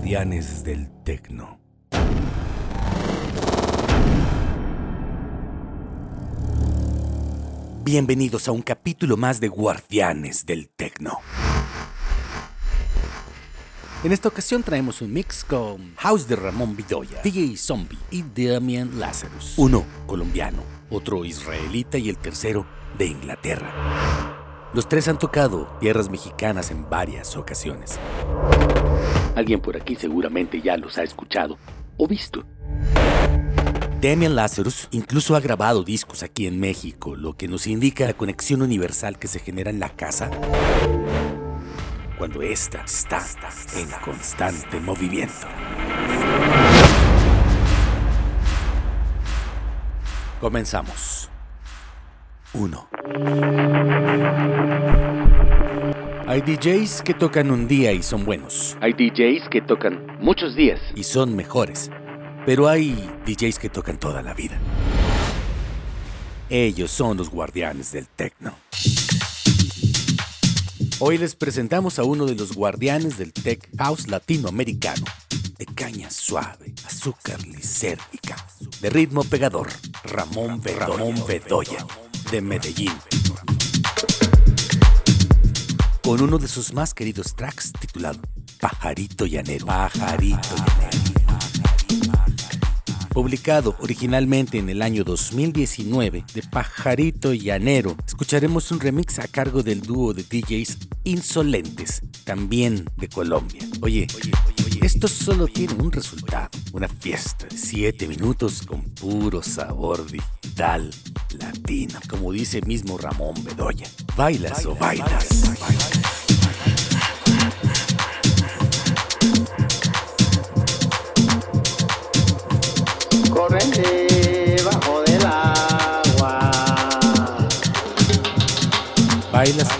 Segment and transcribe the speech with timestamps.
[0.00, 1.60] guardianes del tecno.
[7.84, 11.18] Bienvenidos a un capítulo más de Guardianes del Tecno.
[14.02, 18.98] En esta ocasión traemos un mix con House de Ramón Vidoya, DJ Zombie y Damian
[18.98, 19.52] Lazarus.
[19.58, 23.70] Uno colombiano, otro israelita y el tercero de Inglaterra.
[24.72, 27.98] Los tres han tocado tierras mexicanas en varias ocasiones.
[29.34, 31.58] Alguien por aquí seguramente ya los ha escuchado
[31.96, 32.44] o visto.
[34.00, 38.62] Damian Lazarus incluso ha grabado discos aquí en México, lo que nos indica la conexión
[38.62, 40.30] universal que se genera en la casa
[42.20, 43.26] cuando ésta está
[43.76, 45.46] en constante movimiento.
[50.38, 51.30] Comenzamos.
[52.52, 52.88] 1.
[56.30, 58.76] Hay DJs que tocan un día y son buenos.
[58.80, 61.90] Hay DJs que tocan muchos días y son mejores.
[62.46, 62.94] Pero hay
[63.26, 64.56] DJs que tocan toda la vida.
[66.48, 68.54] Ellos son los guardianes del techno.
[71.00, 75.06] Hoy les presentamos a uno de los guardianes del tech house latinoamericano,
[75.58, 78.36] de caña suave, azúcar lisérgica,
[78.80, 79.66] de ritmo pegador,
[80.04, 81.84] Ramón, Ramón Bedoya,
[82.30, 82.92] de Medellín.
[86.02, 88.20] Con uno de sus más queridos tracks titulado
[88.60, 89.66] Pajarito Llanero.
[89.66, 91.00] Pajarito Llanero.
[93.10, 99.82] Publicado originalmente en el año 2019 de Pajarito Llanero, escucharemos un remix a cargo del
[99.82, 103.62] dúo de DJs Insolentes, también de Colombia.
[103.82, 104.32] Oye, oye,
[104.64, 110.90] oye, esto solo tiene un resultado, una fiesta de 7 minutos con puro sabor digital
[111.38, 113.86] latino, como dice mismo Ramón Bedoya.
[114.20, 115.28] ¿Bailas o bailas?
[123.32, 126.50] corren debajo del agua.
[129.32, 129.79] Bailas,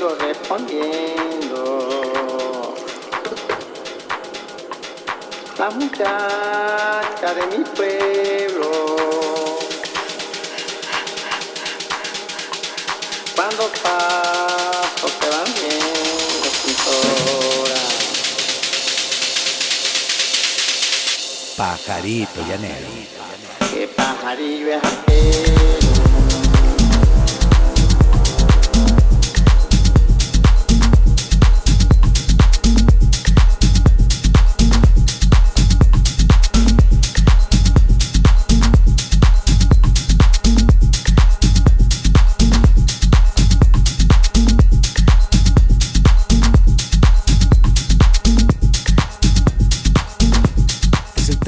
[0.00, 1.60] sigo respondiendo
[5.58, 8.70] la muchacha de mi pueblo.
[13.36, 17.80] Cuando paso te van viendo pintora.
[21.58, 22.88] Pajarito llanero.
[23.70, 25.89] Que pajarillo es aquel.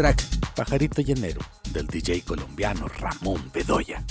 [0.02, 0.20] Track
[0.56, 1.40] Pajarito llanero
[1.72, 4.04] del DJ colombiano Ramón Bedoya.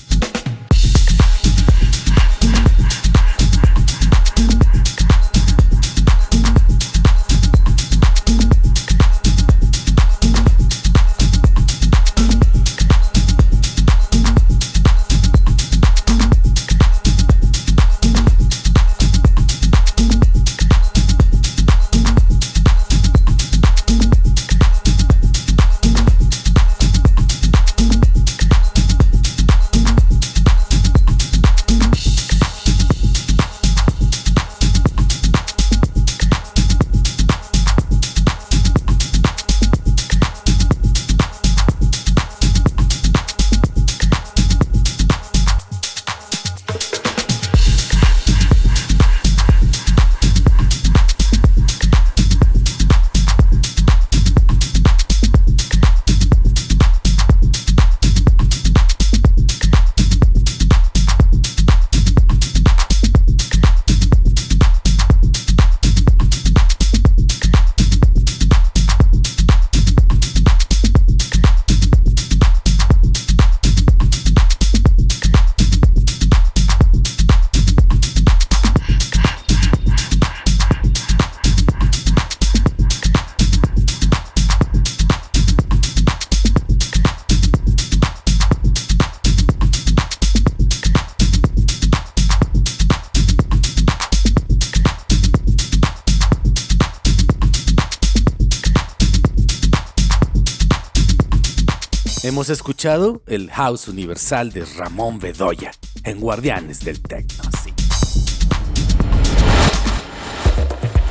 [102.31, 105.73] Hemos escuchado el House Universal de Ramón Bedoya
[106.05, 107.43] en Guardianes del Tecno.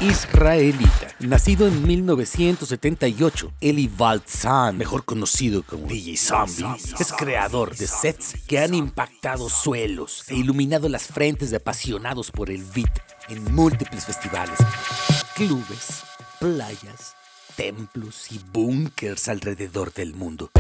[0.01, 6.65] Israelita, nacido en 1978, Eli Valtzan, mejor conocido como DJ Zombie,
[6.99, 12.49] es creador de sets que han impactado suelos e iluminado las frentes de apasionados por
[12.49, 14.59] el beat en múltiples festivales,
[15.35, 16.03] clubes,
[16.39, 17.15] playas,
[17.57, 20.51] templos y búnkers alrededor del mundo.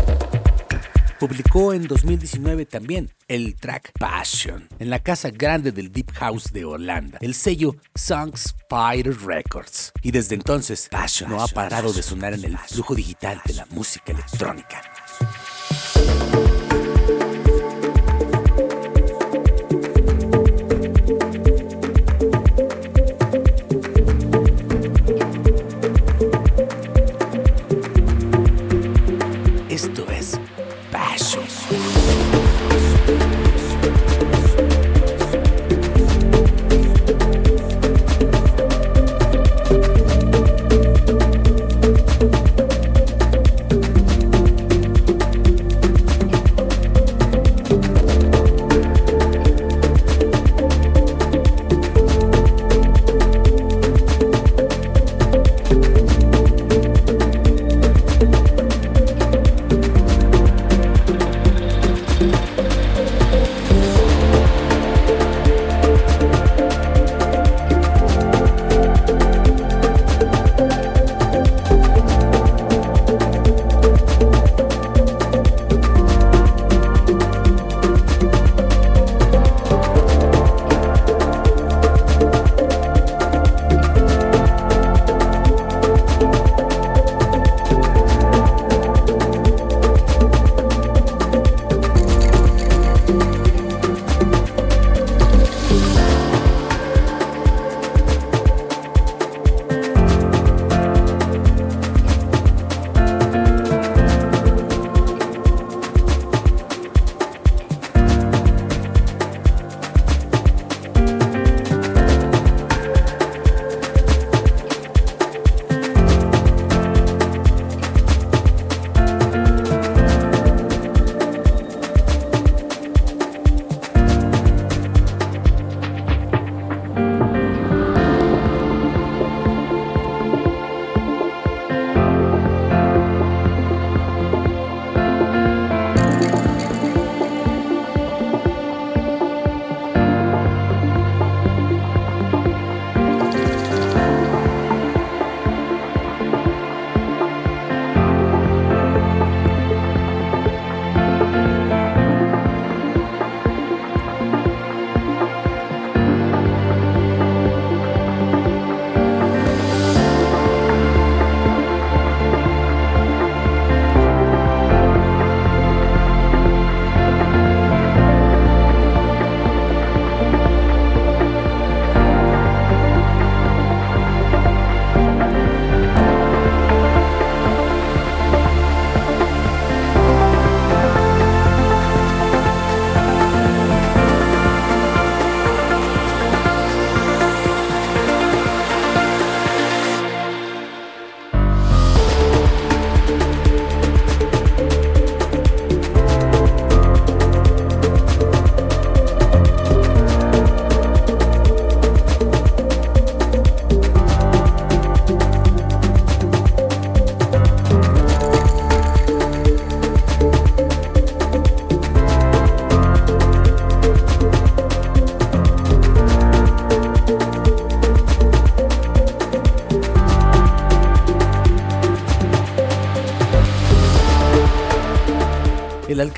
[1.21, 6.65] Publicó en 2019 también el track Passion en la casa grande del Deep House de
[6.65, 9.93] Holanda, el sello Songs Spider Records.
[10.01, 13.67] Y desde entonces, Passion no ha parado de sonar en el flujo digital de la
[13.67, 14.81] música electrónica.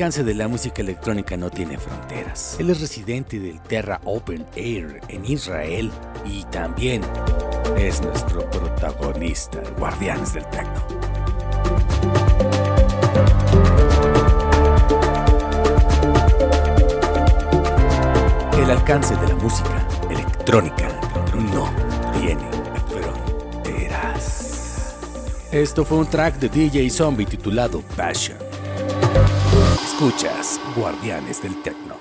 [0.03, 2.57] Alcance de la música electrónica no tiene fronteras.
[2.59, 5.93] Él es residente del Terra Open Air en Israel
[6.25, 7.03] y también
[7.77, 10.85] es nuestro protagonista, Guardianes del Tecno.
[18.59, 20.89] El alcance de la música electrónica
[21.53, 21.71] no
[22.19, 22.43] tiene
[22.91, 24.97] fronteras.
[25.53, 28.42] Esto fue un track de DJ Zombie titulado Passion.
[30.03, 31.97] Escuchas Guardianes del Tecno.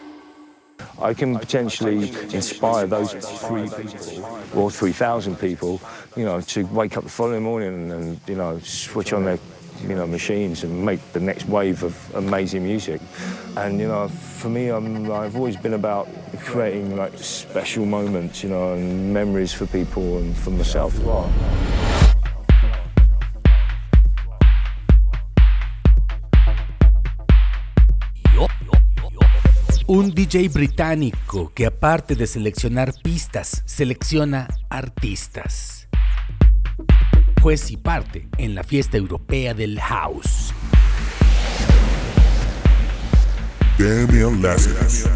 [1.00, 5.80] I can potentially inspire those three people or 3,000 people,
[6.16, 9.38] you know, to wake up the following morning and, you know, switch on their,
[9.84, 13.00] you know, machines and make the next wave of amazing music.
[13.56, 18.50] And, you know, for me, I'm, I've always been about creating, like, special moments, you
[18.50, 21.91] know, and memories for people and for myself as well.
[29.94, 35.90] Un DJ británico que aparte de seleccionar pistas, selecciona artistas.
[37.42, 40.54] Juez y parte en la fiesta europea del house.
[43.78, 45.10] Damian Lazarus.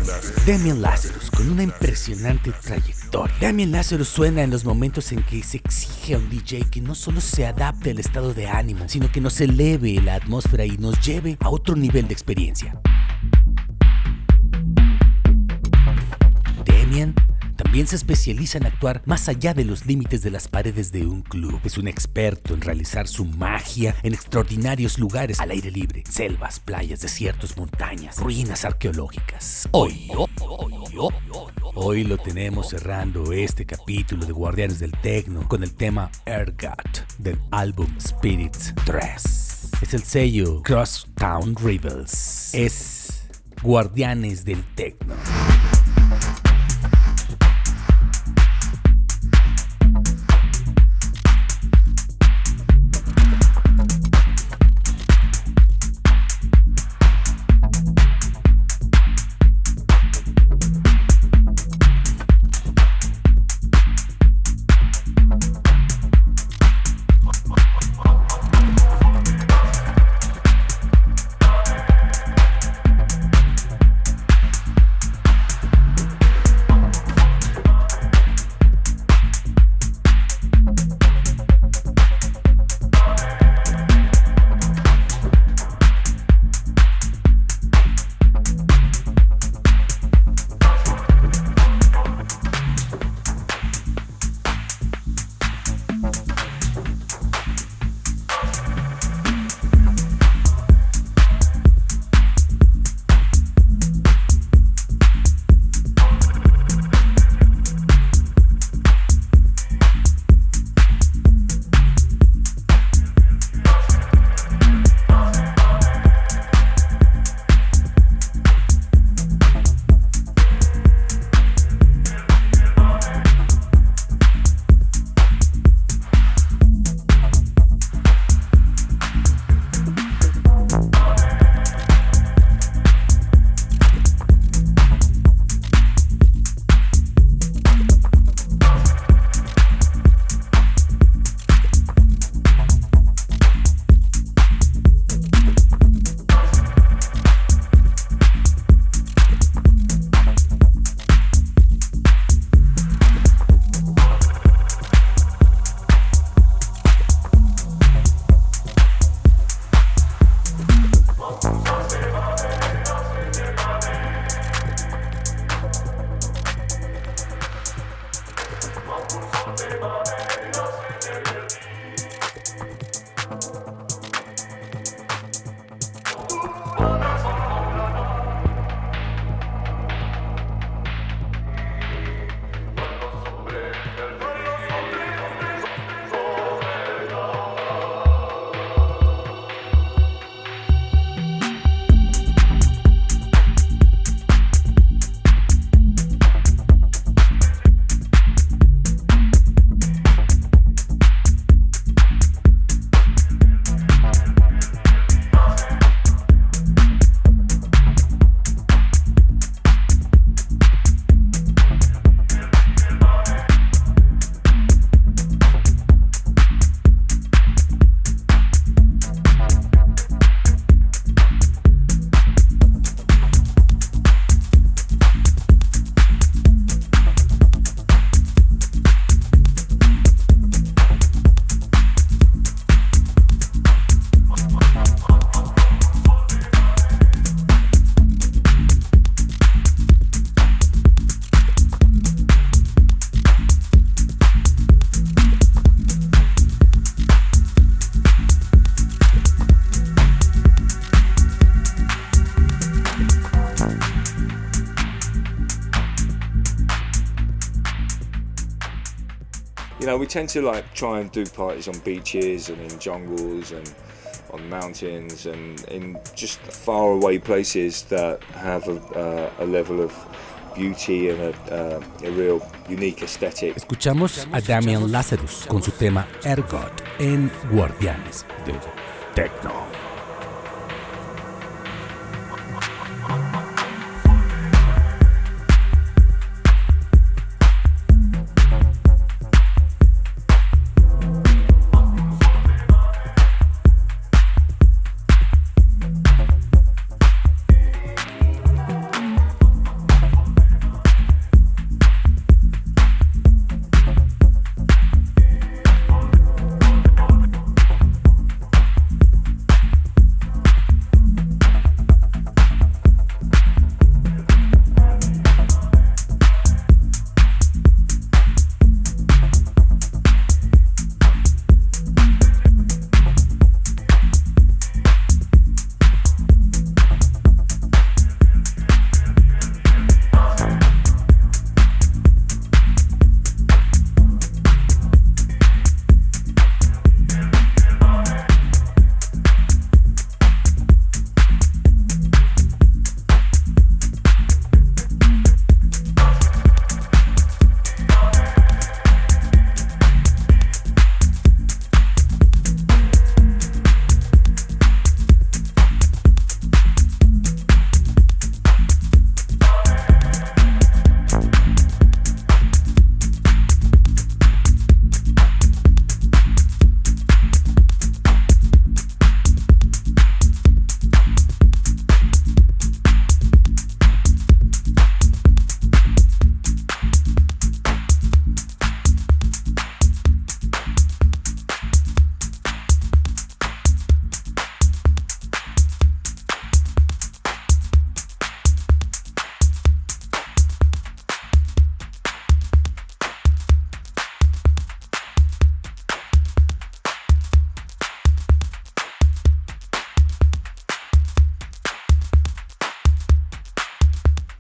[0.46, 3.34] Damian Lazarus con una impresionante trayectoria.
[3.40, 6.96] Damian Lazarus suena en los momentos en que se exige a un DJ que no
[6.96, 11.00] solo se adapte al estado de ánimo, sino que nos eleve la atmósfera y nos
[11.00, 12.78] lleve a otro nivel de experiencia.
[17.76, 21.22] También se especializa en actuar más allá de los límites de las paredes de un
[21.22, 21.60] club.
[21.66, 27.02] Es un experto en realizar su magia en extraordinarios lugares al aire libre, selvas, playas,
[27.02, 29.68] desiertos, montañas, ruinas arqueológicas.
[29.72, 30.10] Hoy,
[31.74, 37.38] hoy lo tenemos cerrando este capítulo de Guardianes del Tecno con el tema Ergat del
[37.52, 39.72] álbum Spirits 3.
[39.82, 42.52] Es el sello Crosstown Rebels.
[42.54, 43.28] Es
[43.62, 45.16] Guardianes del Tecno.
[259.86, 263.52] You know, we tend to like try and do parties on beaches and in jungles
[263.52, 263.72] and
[264.32, 269.94] on mountains and in just far away places that have a, uh, a level of
[270.56, 273.56] beauty and a, uh, a real unique aesthetic.
[273.56, 278.60] Escuchamos a Damian Lazarus con su tema Ergot en Guardianes del
[279.14, 279.85] Tecno.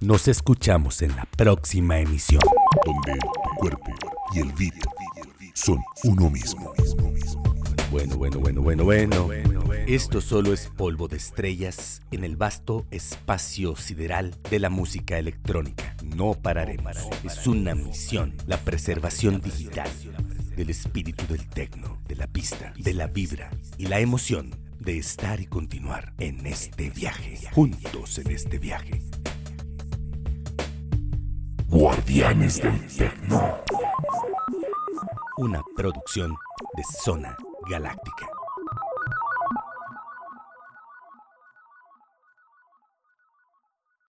[0.06, 2.39] Nos escuchamos en la próxima emisión.
[2.86, 3.91] Donde tu cuerpo
[4.36, 4.76] y el beat
[5.56, 6.72] son uno mismo.
[7.89, 9.30] Bueno, bueno, bueno, bueno, bueno.
[9.88, 15.96] Esto solo es polvo de estrellas en el vasto espacio sideral de la música electrónica.
[16.04, 16.98] No pararemos.
[17.24, 19.89] Es una misión, la preservación digital
[20.56, 25.39] del espíritu del tecno, de la pista, de la vibra y la emoción de estar
[25.39, 29.02] y continuar en este viaje, juntos en este viaje.
[32.06, 33.58] Guardianes del Tecno.
[35.38, 36.36] Una producción
[36.76, 37.36] de Zona
[37.68, 38.35] Galáctica.